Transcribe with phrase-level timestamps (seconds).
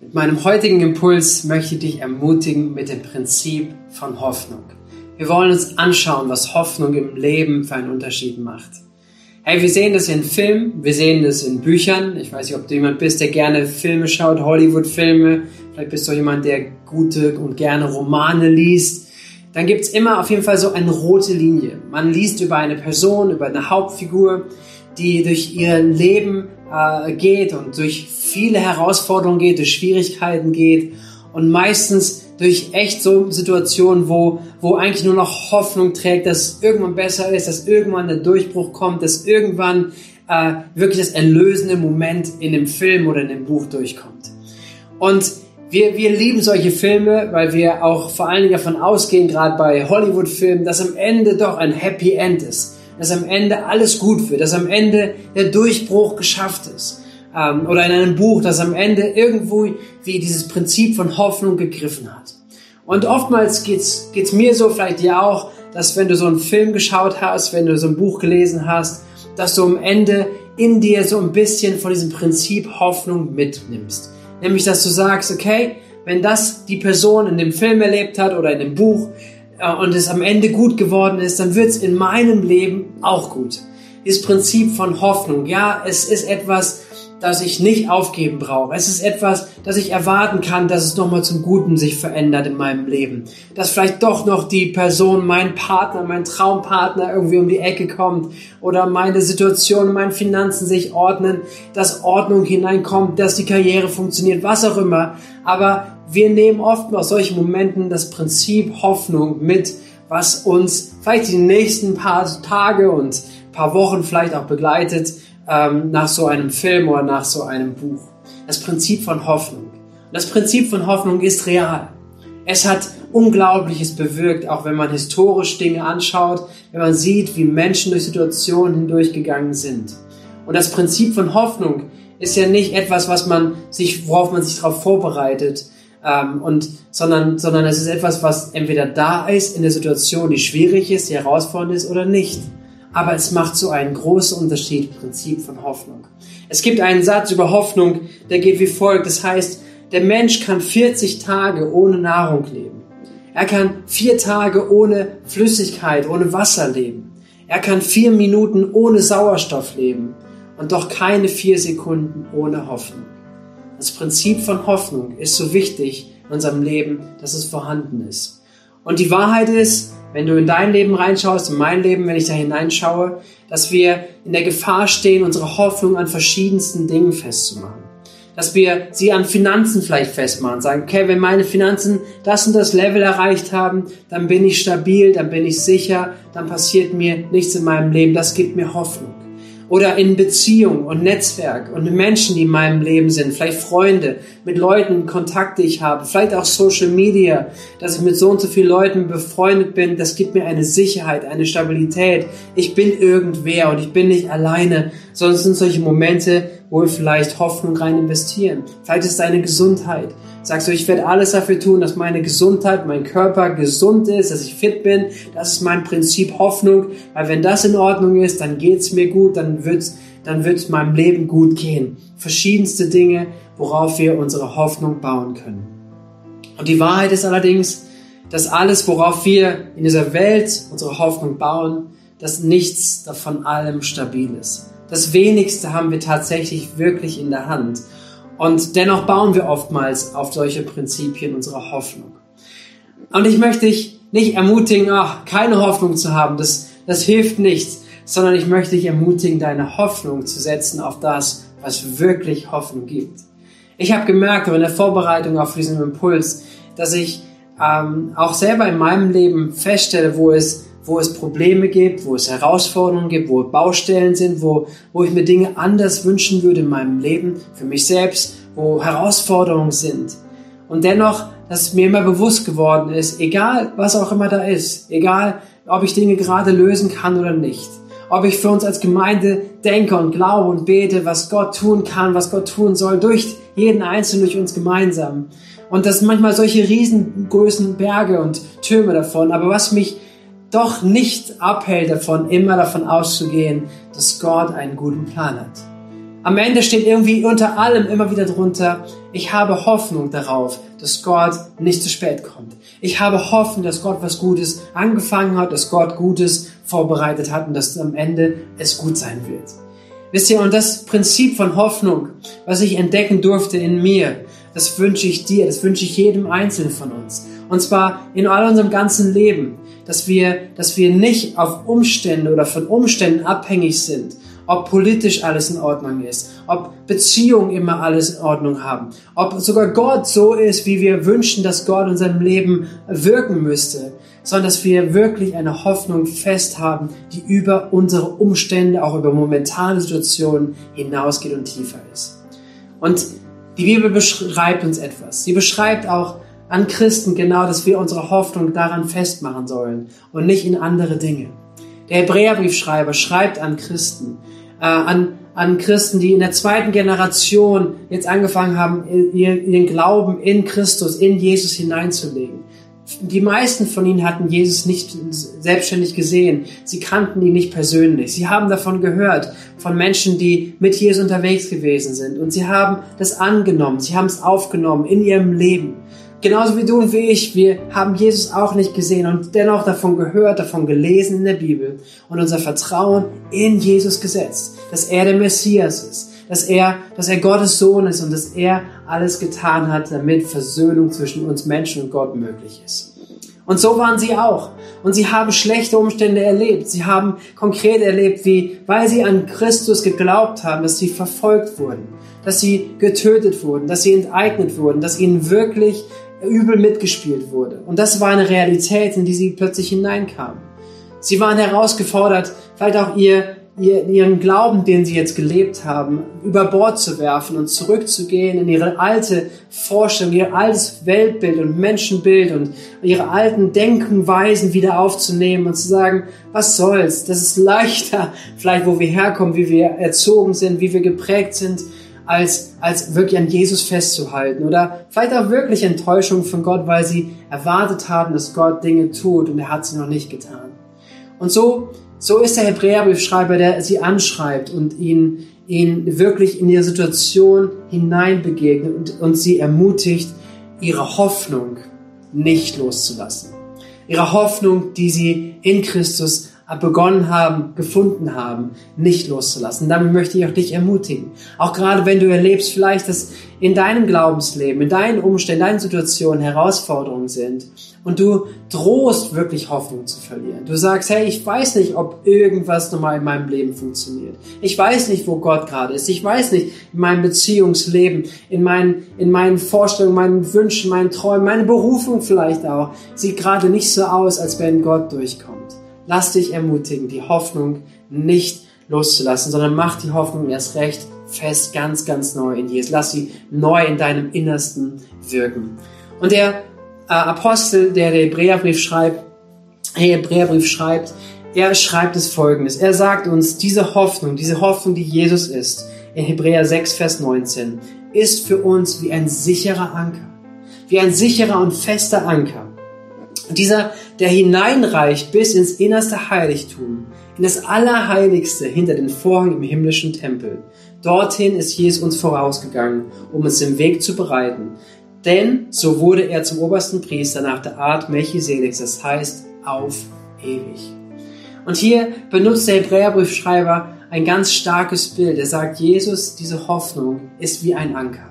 [0.00, 4.62] Mit meinem heutigen Impuls möchte ich dich ermutigen mit dem Prinzip von Hoffnung.
[5.16, 8.70] Wir wollen uns anschauen, was Hoffnung im Leben für einen Unterschied macht.
[9.42, 12.16] Hey, wir sehen das in Filmen, wir sehen das in Büchern.
[12.16, 15.42] Ich weiß nicht, ob du jemand bist, der gerne Filme schaut, Hollywood-Filme.
[15.72, 19.08] Vielleicht bist du jemand, der gute und gerne Romane liest.
[19.52, 21.72] Dann gibt's immer auf jeden Fall so eine rote Linie.
[21.90, 24.46] Man liest über eine Person, über eine Hauptfigur,
[24.96, 30.94] die durch ihr Leben äh, geht und durch viele Herausforderungen geht, durch Schwierigkeiten geht
[31.32, 36.62] und meistens durch echt so Situationen, wo, wo eigentlich nur noch Hoffnung trägt, dass es
[36.62, 39.92] irgendwann besser ist, dass irgendwann der Durchbruch kommt, dass irgendwann
[40.28, 44.30] äh, wirklich das erlösende Moment in dem Film oder in dem Buch durchkommt.
[44.98, 45.30] Und
[45.70, 49.88] wir, wir lieben solche Filme, weil wir auch vor allen Dingen davon ausgehen, gerade bei
[49.88, 54.40] Hollywood-Filmen, dass am Ende doch ein Happy End ist dass am Ende alles gut wird,
[54.40, 57.02] dass am Ende der Durchbruch geschafft ist.
[57.38, 59.68] Ähm, oder in einem Buch, das am Ende irgendwo
[60.04, 62.34] wie dieses Prinzip von Hoffnung gegriffen hat.
[62.84, 66.72] Und oftmals geht's, geht's mir so, vielleicht dir auch, dass wenn du so einen Film
[66.72, 69.04] geschaut hast, wenn du so ein Buch gelesen hast,
[69.36, 74.10] dass du am Ende in dir so ein bisschen von diesem Prinzip Hoffnung mitnimmst.
[74.40, 78.52] Nämlich, dass du sagst, okay, wenn das die Person in dem Film erlebt hat oder
[78.52, 79.10] in dem Buch,
[79.58, 83.30] äh, und es am Ende gut geworden ist, dann wird es in meinem Leben auch
[83.30, 83.60] gut.
[84.04, 86.84] Dieses Prinzip von Hoffnung, ja, es ist etwas,
[87.20, 88.74] das ich nicht aufgeben brauche.
[88.74, 92.56] Es ist etwas, das ich erwarten kann, dass es nochmal zum Guten sich verändert in
[92.56, 93.24] meinem Leben.
[93.54, 98.32] Dass vielleicht doch noch die Person, mein Partner, mein Traumpartner irgendwie um die Ecke kommt
[98.60, 101.42] oder meine Situation, meine Finanzen sich ordnen,
[101.74, 105.16] dass Ordnung hineinkommt, dass die Karriere funktioniert, was auch immer.
[105.44, 109.74] Aber wir nehmen oft aus solchen Momenten das Prinzip Hoffnung mit,
[110.08, 113.20] was uns vielleicht die nächsten paar Tage und
[113.52, 115.12] paar Wochen vielleicht auch begleitet
[115.48, 118.00] ähm, nach so einem Film oder nach so einem Buch.
[118.46, 119.70] Das Prinzip von Hoffnung.
[120.12, 121.88] Das Prinzip von Hoffnung ist real.
[122.44, 127.92] Es hat Unglaubliches bewirkt, auch wenn man historisch Dinge anschaut, wenn man sieht, wie Menschen
[127.92, 129.94] durch Situationen hindurchgegangen sind.
[130.46, 134.56] Und das Prinzip von Hoffnung ist ja nicht etwas, was man sich, worauf man sich
[134.56, 135.66] darauf vorbereitet,
[136.04, 140.38] ähm, und, sondern, sondern es ist etwas, was entweder da ist in der Situation, die
[140.38, 142.40] schwierig ist, die herausfordernd ist oder nicht.
[142.92, 146.04] Aber es macht so einen großen Unterschied, Prinzip von Hoffnung.
[146.48, 149.06] Es gibt einen Satz über Hoffnung, der geht wie folgt.
[149.06, 149.62] Das heißt,
[149.92, 152.82] der Mensch kann 40 Tage ohne Nahrung leben.
[153.34, 157.12] Er kann vier Tage ohne Flüssigkeit, ohne Wasser leben.
[157.46, 160.14] Er kann vier Minuten ohne Sauerstoff leben
[160.58, 163.04] und doch keine vier Sekunden ohne Hoffnung.
[163.78, 168.37] Das Prinzip von Hoffnung ist so wichtig in unserem Leben, dass es vorhanden ist.
[168.84, 172.26] Und die Wahrheit ist, wenn du in dein Leben reinschaust, in mein Leben, wenn ich
[172.26, 177.82] da hineinschaue, dass wir in der Gefahr stehen, unsere Hoffnung an verschiedensten Dingen festzumachen.
[178.34, 182.72] Dass wir sie an Finanzen vielleicht festmachen, sagen, okay, wenn meine Finanzen das und das
[182.72, 187.54] Level erreicht haben, dann bin ich stabil, dann bin ich sicher, dann passiert mir nichts
[187.56, 189.17] in meinem Leben, das gibt mir Hoffnung
[189.68, 194.56] oder in Beziehung und Netzwerk und Menschen, die in meinem Leben sind, vielleicht Freunde, mit
[194.56, 197.48] Leuten Kontakte ich habe, vielleicht auch Social Media,
[197.80, 201.24] dass ich mit so und so vielen Leuten befreundet bin, das gibt mir eine Sicherheit,
[201.26, 202.26] eine Stabilität.
[202.54, 206.88] Ich bin irgendwer und ich bin nicht alleine, sondern es sind solche Momente, wo wir
[206.88, 208.62] vielleicht Hoffnung rein investieren.
[208.84, 210.08] Vielleicht ist es deine Gesundheit.
[210.42, 214.44] Sagst du, ich werde alles dafür tun, dass meine Gesundheit, mein Körper gesund ist, dass
[214.44, 215.06] ich fit bin.
[215.34, 216.86] Das ist mein Prinzip Hoffnung.
[217.12, 220.94] Weil wenn das in Ordnung ist, dann geht's mir gut, dann wird's, dann wird meinem
[220.94, 221.96] Leben gut gehen.
[222.16, 223.26] Verschiedenste Dinge,
[223.56, 225.66] worauf wir unsere Hoffnung bauen können.
[226.58, 227.84] Und die Wahrheit ist allerdings,
[228.30, 231.86] dass alles, worauf wir in dieser Welt unsere Hoffnung bauen,
[232.18, 234.70] dass nichts davon allem stabil ist.
[234.90, 237.80] Das wenigste haben wir tatsächlich wirklich in der Hand.
[238.38, 242.12] Und dennoch bauen wir oftmals auf solche Prinzipien unsere Hoffnung.
[243.12, 247.84] Und ich möchte dich nicht ermutigen, ach, keine Hoffnung zu haben, das, das hilft nichts,
[248.04, 253.20] sondern ich möchte dich ermutigen, deine Hoffnung zu setzen auf das, was wirklich Hoffnung gibt.
[253.76, 256.44] Ich habe gemerkt in der Vorbereitung auf diesen Impuls,
[256.76, 257.22] dass ich
[257.60, 262.30] ähm, auch selber in meinem Leben feststelle, wo es wo es Probleme gibt, wo es
[262.30, 267.00] Herausforderungen gibt, wo Baustellen sind, wo, wo ich mir Dinge anders wünschen würde in meinem
[267.00, 270.16] Leben, für mich selbst, wo Herausforderungen sind.
[270.68, 275.40] Und dennoch, dass mir immer bewusst geworden ist, egal was auch immer da ist, egal
[275.66, 277.68] ob ich Dinge gerade lösen kann oder nicht,
[278.10, 282.14] ob ich für uns als Gemeinde denke und glaube und bete, was Gott tun kann,
[282.14, 285.26] was Gott tun soll, durch jeden Einzelnen, durch uns gemeinsam.
[285.70, 289.32] Und das sind manchmal solche riesengroßen Berge und Türme davon.
[289.32, 289.98] Aber was mich
[290.50, 293.64] doch nicht abhält davon, immer davon auszugehen,
[293.94, 295.50] dass Gott einen guten Plan hat.
[296.22, 301.34] am Ende steht irgendwie unter allem immer wieder drunter, ich habe Hoffnung darauf, dass Gott
[301.58, 302.54] nicht zu spät kommt.
[302.80, 307.54] Ich habe Hoffnung, dass Gott was Gutes angefangen hat, dass Gott Gutes vorbereitet hat und
[307.54, 309.50] dass am Ende es gut sein wird.
[310.12, 312.10] Wisst ihr, und das Prinzip von Hoffnung,
[312.46, 314.24] was ich entdecken durfte in mir,
[314.54, 317.26] das wünsche ich dir, das wünsche ich jedem Einzelnen von uns.
[317.48, 319.58] Und zwar in all unserem ganzen Leben,
[319.88, 325.50] dass wir, dass wir nicht auf Umstände oder von Umständen abhängig sind, ob politisch alles
[325.50, 330.66] in Ordnung ist, ob Beziehungen immer alles in Ordnung haben, ob sogar Gott so ist,
[330.66, 333.92] wie wir wünschen, dass Gott in unserem Leben wirken müsste,
[334.22, 339.80] sondern dass wir wirklich eine Hoffnung fest haben, die über unsere Umstände, auch über momentane
[339.80, 342.22] Situationen hinausgeht und tiefer ist.
[342.80, 343.06] Und
[343.56, 345.24] die Bibel beschreibt uns etwas.
[345.24, 346.16] Sie beschreibt auch
[346.48, 351.28] an Christen genau, dass wir unsere Hoffnung daran festmachen sollen und nicht in andere Dinge.
[351.88, 354.18] Der Hebräerbriefschreiber schreibt an Christen,
[354.60, 360.44] äh, an, an Christen, die in der zweiten Generation jetzt angefangen haben, ihren Glauben in
[360.44, 362.38] Christus, in Jesus hineinzulegen.
[363.02, 364.96] Die meisten von ihnen hatten Jesus nicht
[365.40, 366.46] selbstständig gesehen.
[366.64, 368.14] Sie kannten ihn nicht persönlich.
[368.14, 372.18] Sie haben davon gehört, von Menschen, die mit Jesus unterwegs gewesen sind.
[372.18, 373.78] Und sie haben das angenommen.
[373.78, 375.74] Sie haben es aufgenommen in ihrem Leben.
[376.20, 379.96] Genauso wie du und wie ich, wir haben Jesus auch nicht gesehen und dennoch davon
[379.96, 381.78] gehört, davon gelesen in der Bibel
[382.08, 387.18] und unser Vertrauen in Jesus gesetzt, dass er der Messias ist, dass er, dass er
[387.18, 391.90] Gottes Sohn ist und dass er alles getan hat, damit Versöhnung zwischen uns Menschen und
[391.92, 392.98] Gott möglich ist.
[393.46, 394.50] Und so waren sie auch.
[394.82, 396.68] Und sie haben schlechte Umstände erlebt.
[396.68, 401.88] Sie haben konkret erlebt, wie, weil sie an Christus geglaubt haben, dass sie verfolgt wurden,
[402.26, 405.84] dass sie getötet wurden, dass sie enteignet wurden, dass ihnen wirklich
[406.22, 407.60] übel mitgespielt wurde.
[407.66, 410.38] Und das war eine Realität, in die sie plötzlich hineinkamen.
[411.00, 416.46] Sie waren herausgefordert, vielleicht auch ihr, ihr, ihren Glauben, den sie jetzt gelebt haben, über
[416.46, 422.54] Bord zu werfen und zurückzugehen in ihre alte Vorstellung, ihr altes Weltbild und Menschenbild und
[422.82, 428.80] ihre alten Denkenweisen wieder aufzunehmen und zu sagen, was soll's, das ist leichter, vielleicht wo
[428.80, 431.62] wir herkommen, wie wir erzogen sind, wie wir geprägt sind,
[432.06, 437.10] als, als wirklich an Jesus festzuhalten oder vielleicht auch wirklich Enttäuschung von Gott, weil sie
[437.30, 440.50] erwartet haben, dass Gott Dinge tut und er hat sie noch nicht getan.
[441.18, 446.62] Und so, so ist der Hebräerbriefschreiber, der sie anschreibt und ihn, ihn wirklich in ihre
[446.62, 450.10] Situation hineinbegegnet und, und sie ermutigt,
[450.60, 451.58] ihre Hoffnung
[452.12, 453.30] nicht loszulassen.
[453.86, 459.68] Ihre Hoffnung, die sie in Christus begonnen haben, gefunden haben, nicht loszulassen.
[459.68, 461.10] Damit möchte ich auch dich ermutigen.
[461.36, 465.60] Auch gerade wenn du erlebst vielleicht, dass in deinem Glaubensleben, in deinen Umständen, in deinen
[465.60, 467.46] Situationen Herausforderungen sind
[467.84, 470.46] und du drohst wirklich Hoffnung zu verlieren.
[470.46, 474.16] Du sagst, hey, ich weiß nicht, ob irgendwas nochmal in meinem Leben funktioniert.
[474.40, 475.88] Ich weiß nicht, wo Gott gerade ist.
[475.88, 481.26] Ich weiß nicht, in meinem Beziehungsleben, in meinen, in meinen Vorstellungen, meinen Wünschen, meinen Träumen,
[481.26, 485.57] meine Berufung vielleicht auch, sieht gerade nicht so aus, als wenn Gott durchkommt.
[485.88, 491.86] Lass dich ermutigen, die Hoffnung nicht loszulassen, sondern mach die Hoffnung erst recht fest, ganz,
[491.86, 492.70] ganz neu in Jesus.
[492.70, 495.56] Lass sie neu in deinem Innersten wirken.
[495.98, 496.42] Und der
[496.90, 499.02] äh, Apostel, der den Hebräerbrief schreibt,
[499.76, 500.92] Hebräerbrief schreibt,
[501.34, 502.56] er schreibt es folgendes.
[502.56, 507.60] Er sagt uns, diese Hoffnung, diese Hoffnung, die Jesus ist, in Hebräer 6, Vers 19,
[507.94, 510.06] ist für uns wie ein sicherer Anker.
[510.68, 512.47] Wie ein sicherer und fester Anker
[513.30, 519.92] dieser, der hineinreicht bis ins innerste Heiligtum, in das Allerheiligste hinter den Vorhang im himmlischen
[519.92, 520.42] Tempel.
[520.82, 524.52] Dorthin ist Jesus uns vorausgegangen, um uns den Weg zu bereiten.
[525.04, 529.76] Denn so wurde er zum obersten Priester nach der Art Melchisedeks, das heißt auf
[530.22, 530.72] ewig.
[531.46, 535.18] Und hier benutzt der Hebräerbriefschreiber ein ganz starkes Bild.
[535.18, 538.10] Er sagt, Jesus, diese Hoffnung ist wie ein Anker.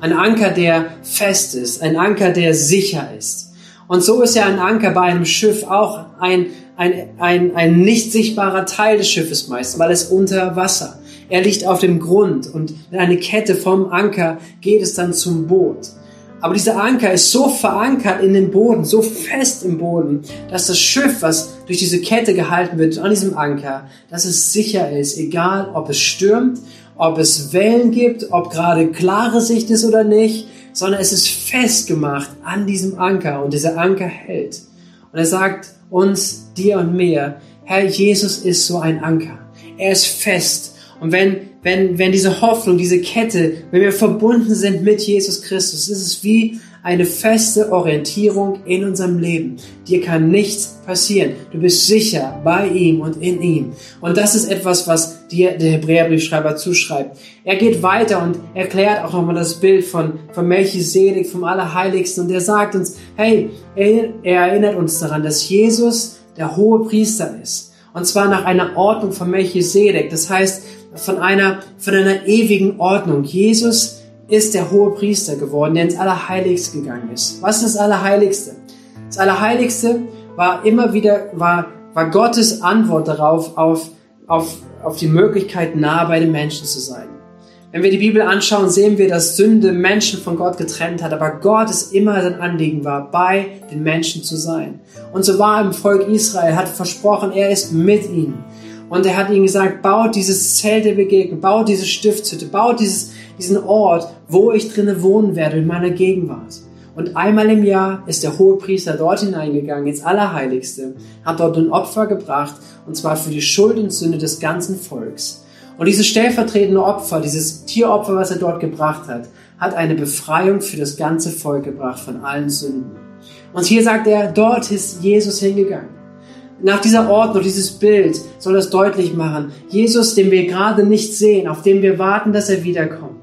[0.00, 3.45] Ein Anker, der fest ist, ein Anker, der sicher ist.
[3.88, 8.12] Und so ist ja ein Anker bei einem Schiff auch ein, ein, ein, ein nicht
[8.12, 10.98] sichtbarer Teil des Schiffes meist, weil es unter Wasser.
[11.28, 15.46] Er liegt auf dem Grund und mit einer Kette vom Anker geht es dann zum
[15.46, 15.88] Boot.
[16.40, 20.78] Aber dieser Anker ist so verankert in den Boden, so fest im Boden, dass das
[20.78, 25.70] Schiff, was durch diese Kette gehalten wird, an diesem Anker, dass es sicher ist, egal
[25.74, 26.58] ob es stürmt,
[26.96, 32.28] ob es Wellen gibt, ob gerade klare Sicht ist oder nicht, sondern es ist festgemacht
[32.44, 34.60] an diesem Anker und dieser Anker hält.
[35.10, 39.38] Und er sagt uns, dir und mir, Herr Jesus ist so ein Anker.
[39.78, 40.74] Er ist fest.
[41.00, 45.88] Und wenn, wenn, wenn diese Hoffnung, diese Kette, wenn wir verbunden sind mit Jesus Christus,
[45.88, 49.56] ist es wie eine feste Orientierung in unserem Leben.
[49.88, 51.32] Dir kann nichts passieren.
[51.50, 53.72] Du bist sicher bei ihm und in ihm.
[54.00, 57.18] Und das ist etwas, was dir der Hebräerbriefschreiber zuschreibt.
[57.42, 62.26] Er geht weiter und erklärt auch nochmal das Bild von, von Melchisedek, vom Allerheiligsten.
[62.26, 67.34] Und er sagt uns, hey, er, er erinnert uns daran, dass Jesus der hohe Priester
[67.42, 67.72] ist.
[67.94, 70.08] Und zwar nach einer Ordnung von Melchisedek.
[70.08, 70.62] Das heißt,
[70.94, 73.24] von einer, von einer ewigen Ordnung.
[73.24, 77.40] Jesus ist der hohe Priester geworden, der ins Allerheiligste gegangen ist.
[77.42, 78.56] Was ist das Allerheiligste?
[79.06, 80.00] Das Allerheiligste
[80.34, 83.90] war immer wieder, war, war Gottes Antwort darauf, auf,
[84.26, 87.08] auf, auf die Möglichkeit, nah bei den Menschen zu sein.
[87.72, 91.40] Wenn wir die Bibel anschauen, sehen wir, dass Sünde Menschen von Gott getrennt hat, aber
[91.42, 94.80] Gott es immer sein Anliegen war, bei den Menschen zu sein.
[95.12, 98.44] Und so war im Volk Israel, hat versprochen, er ist mit ihnen.
[98.88, 103.12] Und er hat ihnen gesagt, baut dieses Zelt der Begegnung, baut diese Stiftshütte, baut dieses,
[103.38, 106.60] diesen Ort, wo ich drinnen wohnen werde, in meiner Gegenwart.
[106.94, 111.70] Und einmal im Jahr ist der hohe Priester dort hineingegangen, ins Allerheiligste, hat dort ein
[111.70, 112.54] Opfer gebracht,
[112.86, 115.44] und zwar für die Schuld und Sünde des ganzen Volks.
[115.76, 119.28] Und dieses stellvertretende Opfer, dieses Tieropfer, was er dort gebracht hat,
[119.58, 122.92] hat eine Befreiung für das ganze Volk gebracht von allen Sünden.
[123.52, 125.96] Und hier sagt er, dort ist Jesus hingegangen.
[126.62, 129.52] Nach dieser Ordnung, dieses Bild soll das deutlich machen.
[129.68, 133.15] Jesus, den wir gerade nicht sehen, auf den wir warten, dass er wiederkommt,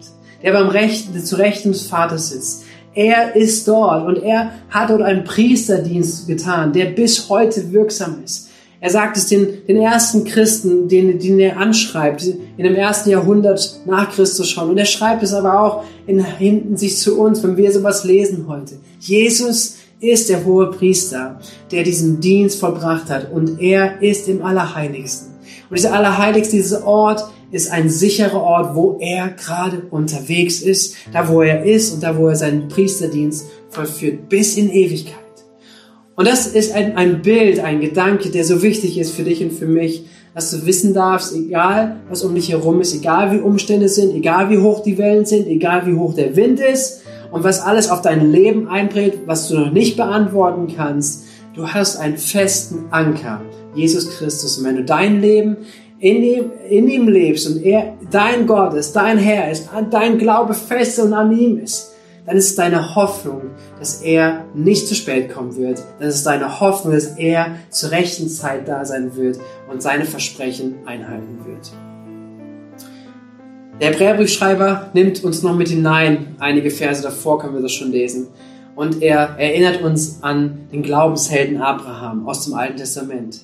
[0.43, 2.63] der beim Rechten, zu Rechten des Vaters sitzt.
[2.93, 8.49] Er ist dort und er hat dort einen Priesterdienst getan, der bis heute wirksam ist.
[8.79, 13.79] Er sagt es den, den ersten Christen, den, den er anschreibt, in dem ersten Jahrhundert
[13.85, 14.69] nach Christus schon.
[14.69, 18.45] Und er schreibt es aber auch in, hinten sich zu uns, wenn wir sowas lesen
[18.49, 18.75] heute.
[18.99, 21.39] Jesus ist der hohe Priester,
[21.71, 25.29] der diesen Dienst vollbracht hat und er ist im Allerheiligsten.
[25.69, 31.29] Und dieser Allerheiligste, dieser Ort ist ein sicherer Ort, wo er gerade unterwegs ist, da
[31.29, 35.13] wo er ist und da wo er seinen Priesterdienst vollführt, bis in Ewigkeit.
[36.15, 39.53] Und das ist ein, ein Bild, ein Gedanke, der so wichtig ist für dich und
[39.53, 43.87] für mich, dass du wissen darfst, egal was um dich herum ist, egal wie Umstände
[43.87, 47.61] sind, egal wie hoch die Wellen sind, egal wie hoch der Wind ist, und was
[47.61, 52.85] alles auf dein Leben einprägt, was du noch nicht beantworten kannst, du hast einen festen
[52.91, 53.41] Anker,
[53.75, 54.59] Jesus Christus.
[54.59, 55.57] Und wenn du dein Leben
[56.03, 60.53] in ihm, in ihm lebst und er dein Gott ist, dein Herr ist, dein Glaube
[60.53, 61.93] fest und an ihm ist,
[62.25, 65.81] dann ist es deine Hoffnung, dass er nicht zu spät kommen wird.
[65.99, 69.39] Dann ist es deine Hoffnung, dass er zur rechten Zeit da sein wird
[69.71, 71.71] und seine Versprechen einhalten wird.
[73.79, 76.35] Der Hebräerbriefschreiber nimmt uns noch mit hinein.
[76.37, 78.27] Einige Verse davor können wir das schon lesen.
[78.75, 83.39] Und er erinnert uns an den Glaubenshelden Abraham aus dem Alten Testament.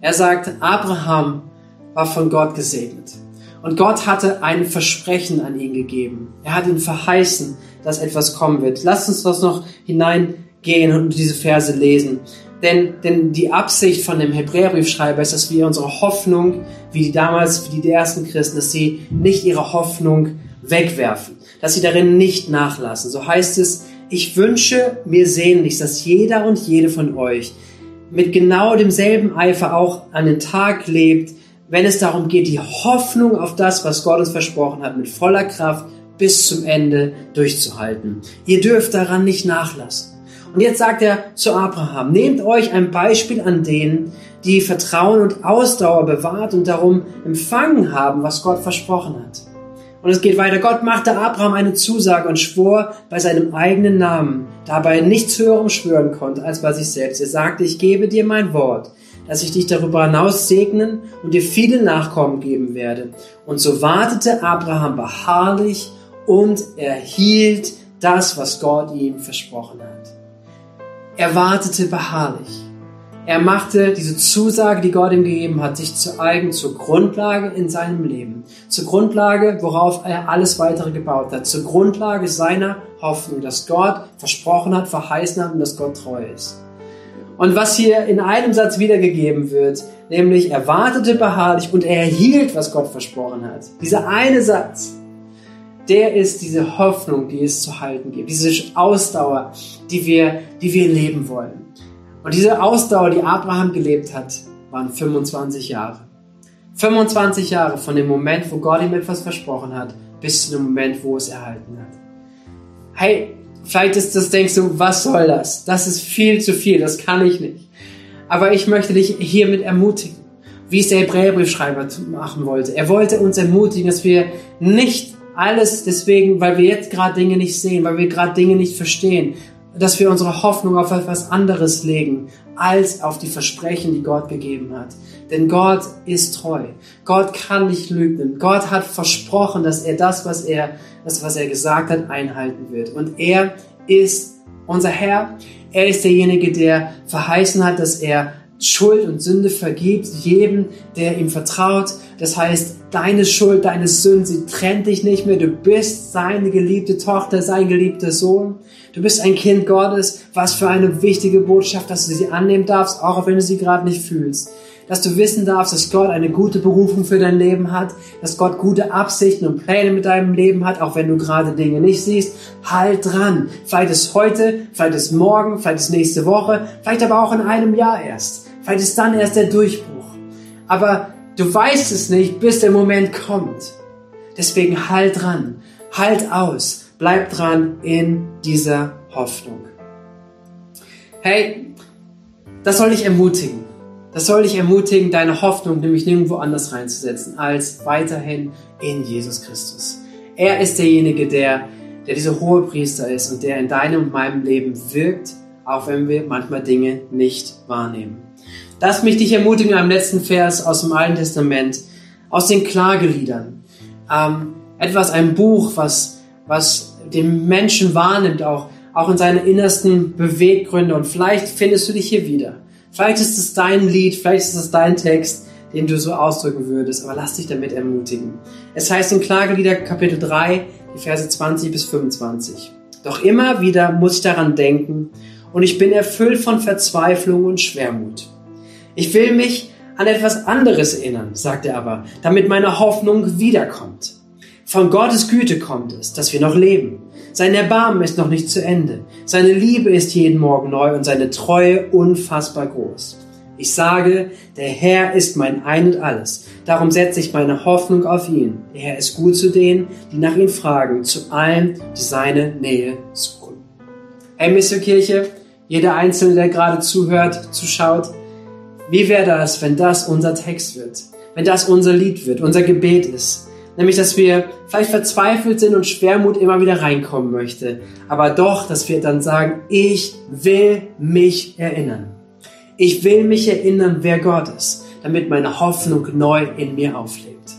[0.00, 1.42] Er sagt, Abraham
[1.94, 3.12] war von Gott gesegnet.
[3.62, 6.32] Und Gott hatte ein Versprechen an ihn gegeben.
[6.44, 8.84] Er hat ihn verheißen, dass etwas kommen wird.
[8.84, 12.20] Lasst uns das noch hineingehen und diese Verse lesen.
[12.62, 17.72] Denn, denn die Absicht von dem Hebräerbriefschreiber ist, dass wir unsere Hoffnung, wie die damals,
[17.72, 23.10] wie die ersten Christen, dass sie nicht ihre Hoffnung wegwerfen, dass sie darin nicht nachlassen.
[23.10, 27.54] So heißt es, ich wünsche mir sehnlichst, dass jeder und jede von euch
[28.10, 31.32] mit genau demselben Eifer auch an den Tag lebt,
[31.70, 35.44] wenn es darum geht, die Hoffnung auf das, was Gott uns versprochen hat, mit voller
[35.44, 35.86] Kraft
[36.18, 38.20] bis zum Ende durchzuhalten.
[38.44, 40.18] Ihr dürft daran nicht nachlassen.
[40.52, 44.12] Und jetzt sagt er zu Abraham, nehmt euch ein Beispiel an denen,
[44.44, 49.42] die Vertrauen und Ausdauer bewahrt und darum empfangen haben, was Gott versprochen hat.
[50.02, 50.58] Und es geht weiter.
[50.58, 56.12] Gott machte Abraham eine Zusage und schwor bei seinem eigenen Namen, dabei nichts höherem schwören
[56.12, 57.20] konnte als bei sich selbst.
[57.20, 58.90] Er sagte, ich gebe dir mein Wort,
[59.30, 63.10] dass ich dich darüber hinaus segnen und dir viele Nachkommen geben werde.
[63.46, 65.92] Und so wartete Abraham beharrlich
[66.26, 70.12] und erhielt das, was Gott ihm versprochen hat.
[71.16, 72.60] Er wartete beharrlich.
[73.24, 77.68] Er machte diese Zusage, die Gott ihm gegeben hat, sich zu eigen zur Grundlage in
[77.68, 78.42] seinem Leben.
[78.66, 81.46] Zur Grundlage, worauf er alles weitere gebaut hat.
[81.46, 86.56] Zur Grundlage seiner Hoffnung, dass Gott versprochen hat, verheißen hat und dass Gott treu ist.
[87.40, 92.54] Und was hier in einem Satz wiedergegeben wird, nämlich er wartete beharrlich und er erhielt,
[92.54, 93.64] was Gott versprochen hat.
[93.80, 95.00] Dieser eine Satz
[95.88, 99.52] der ist diese Hoffnung, die es zu halten gibt, diese Ausdauer,
[99.90, 101.64] die wir, die wir leben wollen.
[102.22, 104.32] Und diese Ausdauer, die Abraham gelebt hat,
[104.70, 106.00] waren 25 Jahre.
[106.74, 111.02] 25 Jahre von dem Moment, wo Gott ihm etwas versprochen hat, bis zu dem Moment,
[111.02, 111.98] wo es erhalten hat.
[112.92, 115.64] Hey, vielleicht ist das, denkst du, was soll das?
[115.64, 117.68] Das ist viel zu viel, das kann ich nicht.
[118.28, 120.16] Aber ich möchte dich hiermit ermutigen.
[120.70, 122.76] wie es der Hebräerbriefschreiber machen wollte.
[122.76, 124.26] Er wollte uns ermutigen, dass wir
[124.60, 128.76] nicht alles deswegen, weil wir jetzt gerade Dinge nicht sehen, weil wir gerade Dinge nicht
[128.76, 129.34] verstehen,
[129.76, 134.72] dass wir unsere Hoffnung auf etwas anderes legen, als auf die Versprechen, die Gott gegeben
[134.76, 134.88] hat.
[135.30, 136.64] Denn Gott ist treu.
[137.04, 138.38] Gott kann nicht lügen.
[138.38, 140.72] Gott hat versprochen, dass er das, was er,
[141.04, 142.90] das, was er gesagt hat, einhalten wird.
[142.90, 143.54] Und er
[143.86, 145.36] ist unser Herr.
[145.72, 151.30] Er ist derjenige, der verheißen hat, dass er Schuld und Sünde vergibt, jedem, der ihm
[151.30, 151.94] vertraut.
[152.18, 155.38] Das heißt, deine Schuld, deine Sünde, sie trennt dich nicht mehr.
[155.38, 158.56] Du bist seine geliebte Tochter, sein geliebter Sohn.
[158.92, 160.24] Du bist ein Kind Gottes.
[160.34, 163.88] Was für eine wichtige Botschaft, dass du sie annehmen darfst, auch wenn du sie gerade
[163.88, 164.50] nicht fühlst.
[164.90, 168.58] Dass du wissen darfst, dass Gott eine gute Berufung für dein Leben hat, dass Gott
[168.58, 172.36] gute Absichten und Pläne mit deinem Leben hat, auch wenn du gerade Dinge nicht siehst.
[172.64, 173.50] Halt dran.
[173.64, 177.76] Vielleicht ist heute, vielleicht ist morgen, vielleicht ist nächste Woche, vielleicht aber auch in einem
[177.76, 178.48] Jahr erst.
[178.62, 180.16] Vielleicht ist dann erst der Durchbruch.
[180.66, 183.72] Aber du weißt es nicht, bis der Moment kommt.
[184.36, 189.60] Deswegen halt dran, halt aus, bleib dran in dieser Hoffnung.
[191.20, 191.74] Hey,
[192.64, 193.69] das soll dich ermutigen.
[194.12, 198.50] Das soll dich ermutigen, deine Hoffnung nämlich nirgendwo anders reinzusetzen, als weiterhin
[198.80, 199.98] in Jesus Christus.
[200.34, 201.68] Er ist derjenige, der,
[202.06, 205.30] der dieser hohe Priester ist und der in deinem und meinem Leben wirkt,
[205.64, 208.18] auch wenn wir manchmal Dinge nicht wahrnehmen.
[208.80, 211.78] Lass mich dich ermutigen am letzten Vers aus dem Alten Testament,
[212.30, 213.62] aus den Klageliedern.
[214.10, 220.96] Ähm, etwas, ein Buch, was, was den Menschen wahrnimmt, auch, auch in seine innersten Beweggründe.
[220.96, 222.56] Und vielleicht findest du dich hier wieder.
[222.92, 227.04] Vielleicht ist es dein Lied, vielleicht ist es dein Text, den du so ausdrücken würdest,
[227.04, 228.34] aber lass dich damit ermutigen.
[228.74, 232.72] Es heißt in Klagelieder Kapitel 3, die Verse 20 bis 25.
[233.04, 235.10] Doch immer wieder muss ich daran denken
[235.52, 238.28] und ich bin erfüllt von Verzweiflung und Schwermut.
[238.96, 244.14] Ich will mich an etwas anderes erinnern, sagt er aber, damit meine Hoffnung wiederkommt.
[244.64, 247.02] Von Gottes Güte kommt es, dass wir noch leben.
[247.32, 249.00] Sein Erbarmen ist noch nicht zu Ende.
[249.24, 253.18] Seine Liebe ist jeden Morgen neu und seine Treue unfassbar groß.
[253.56, 256.46] Ich sage, der Herr ist mein Ein und alles.
[256.64, 258.62] Darum setze ich meine Hoffnung auf ihn.
[258.74, 262.96] Der Herr ist gut zu denen, die nach ihm fragen, zu allen, die seine Nähe
[263.12, 263.58] suchen.
[264.36, 265.28] Hey, Mission Kirche,
[265.68, 268.08] jeder Einzelne, der gerade zuhört, zuschaut,
[268.88, 271.02] wie wäre das, wenn das unser Text wird?
[271.34, 273.49] Wenn das unser Lied wird, unser Gebet ist?
[273.80, 277.80] Nämlich, dass wir vielleicht verzweifelt sind und Schwermut immer wieder reinkommen möchte.
[278.08, 282.10] Aber doch, dass wir dann sagen, ich will mich erinnern.
[282.76, 287.52] Ich will mich erinnern, wer Gott ist, damit meine Hoffnung neu in mir auflebt.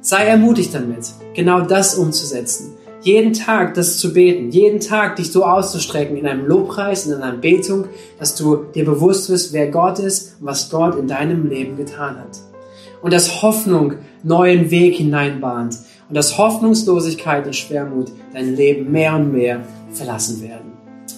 [0.00, 5.44] Sei ermutigt damit, genau das umzusetzen jeden Tag das zu beten, jeden Tag dich so
[5.44, 7.84] auszustrecken in einem Lobpreis, in einer Betung,
[8.18, 12.16] dass du dir bewusst wirst, wer Gott ist und was Gott in deinem Leben getan
[12.16, 12.53] hat.
[13.02, 19.32] Und dass Hoffnung neuen Weg hineinbahnt und dass Hoffnungslosigkeit und Schwermut dein Leben mehr und
[19.32, 20.72] mehr verlassen werden.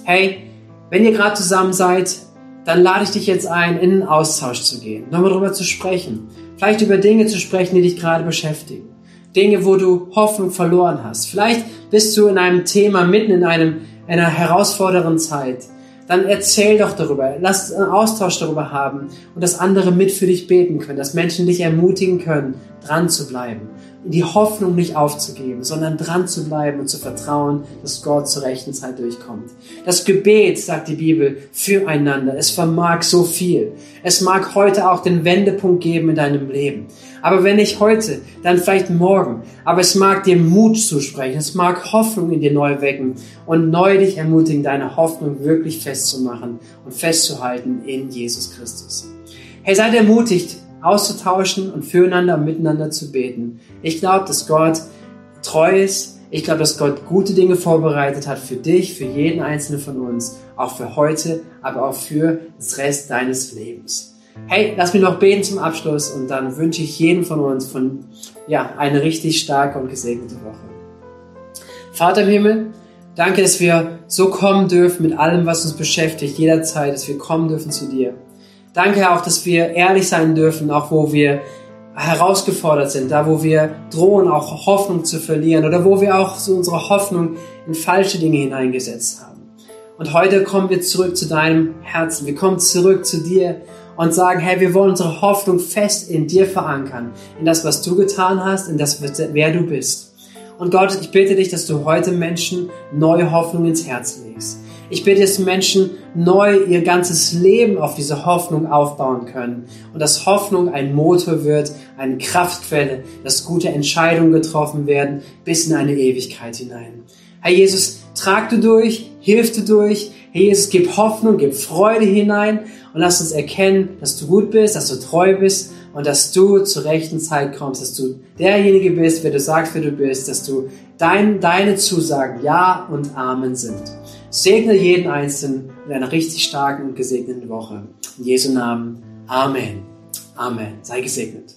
[0.05, 0.50] Hey,
[0.90, 2.16] wenn ihr gerade zusammen seid,
[2.64, 6.29] dann lade ich dich jetzt ein, in einen Austausch zu gehen, nochmal darüber zu sprechen,
[6.57, 8.88] vielleicht über Dinge zu sprechen, die dich gerade beschäftigen.
[9.35, 11.29] Dinge, wo du Hoffnung verloren hast.
[11.29, 15.64] Vielleicht bist du in einem Thema mitten in einem, einer herausfordernden Zeit.
[16.07, 17.35] Dann erzähl doch darüber.
[17.40, 21.47] Lass einen Austausch darüber haben und dass andere mit für dich beten können, dass Menschen
[21.47, 23.69] dich ermutigen können, dran zu bleiben
[24.09, 28.73] die Hoffnung nicht aufzugeben, sondern dran zu bleiben und zu vertrauen, dass Gott zur rechten
[28.73, 29.51] Zeit durchkommt.
[29.85, 33.73] Das Gebet, sagt die Bibel, füreinander, es vermag so viel.
[34.03, 36.87] Es mag heute auch den Wendepunkt geben in deinem Leben.
[37.23, 39.42] Aber wenn nicht heute, dann vielleicht morgen.
[39.64, 43.14] Aber es mag dir Mut zusprechen, es mag Hoffnung in dir neu wecken
[43.47, 49.09] und neu dich ermutigen, deine Hoffnung wirklich festzumachen und festzuhalten in Jesus Christus.
[49.62, 53.61] Hey, seid ermutigt, auszutauschen und füreinander und miteinander zu beten.
[53.83, 54.81] Ich glaube, dass Gott
[55.42, 56.20] treu ist.
[56.31, 60.38] Ich glaube, dass Gott gute Dinge vorbereitet hat für dich, für jeden einzelnen von uns,
[60.57, 64.16] auch für heute, aber auch für das Rest deines Lebens.
[64.49, 68.01] Hey, lass mich noch beten zum Abschluss und dann wünsche ich jedem von uns von,
[68.46, 70.66] ja, eine richtig starke und gesegnete Woche.
[71.92, 72.66] Vater im Himmel,
[73.14, 77.49] danke, dass wir so kommen dürfen mit allem, was uns beschäftigt, jederzeit, dass wir kommen
[77.49, 78.14] dürfen zu dir.
[78.77, 81.41] Danke auch, dass wir ehrlich sein dürfen, auch wo wir
[81.95, 86.57] herausgefordert sind, da wo wir drohen, auch Hoffnung zu verlieren oder wo wir auch so
[86.57, 87.37] unsere Hoffnung
[87.67, 89.41] in falsche Dinge hineingesetzt haben.
[89.97, 92.27] Und heute kommen wir zurück zu deinem Herzen.
[92.27, 93.62] Wir kommen zurück zu dir
[93.97, 97.97] und sagen, hey, wir wollen unsere Hoffnung fest in dir verankern, in das, was du
[97.97, 99.01] getan hast, in das,
[99.33, 100.15] wer du bist.
[100.59, 104.59] Und Gott, ich bitte dich, dass du heute Menschen neue Hoffnung ins Herz legst.
[104.88, 110.27] Ich bitte, dass Menschen neu ihr ganzes Leben auf diese Hoffnung aufbauen können und dass
[110.27, 116.57] Hoffnung ein Motor wird, eine Kraftquelle, dass gute Entscheidungen getroffen werden bis in eine Ewigkeit
[116.57, 117.03] hinein.
[117.40, 120.12] Herr Jesus, trag du durch, hilf du durch.
[120.31, 122.61] Herr Jesus, gib Hoffnung, gib Freude hinein
[122.94, 126.59] und lass uns erkennen, dass du gut bist, dass du treu bist und dass du
[126.61, 130.44] zur rechten Zeit kommst, dass du derjenige bist, wer du sagst, wer du bist, dass
[130.44, 130.68] du
[130.99, 133.83] dein, deine Zusagen Ja und Amen sind.
[134.37, 137.85] Segne jeden Einzelnen in einer richtig starken und gesegneten Woche.
[138.18, 139.03] In Jesu Namen.
[139.29, 139.83] Amen.
[140.37, 140.75] Amen.
[140.83, 141.56] Sei gesegnet.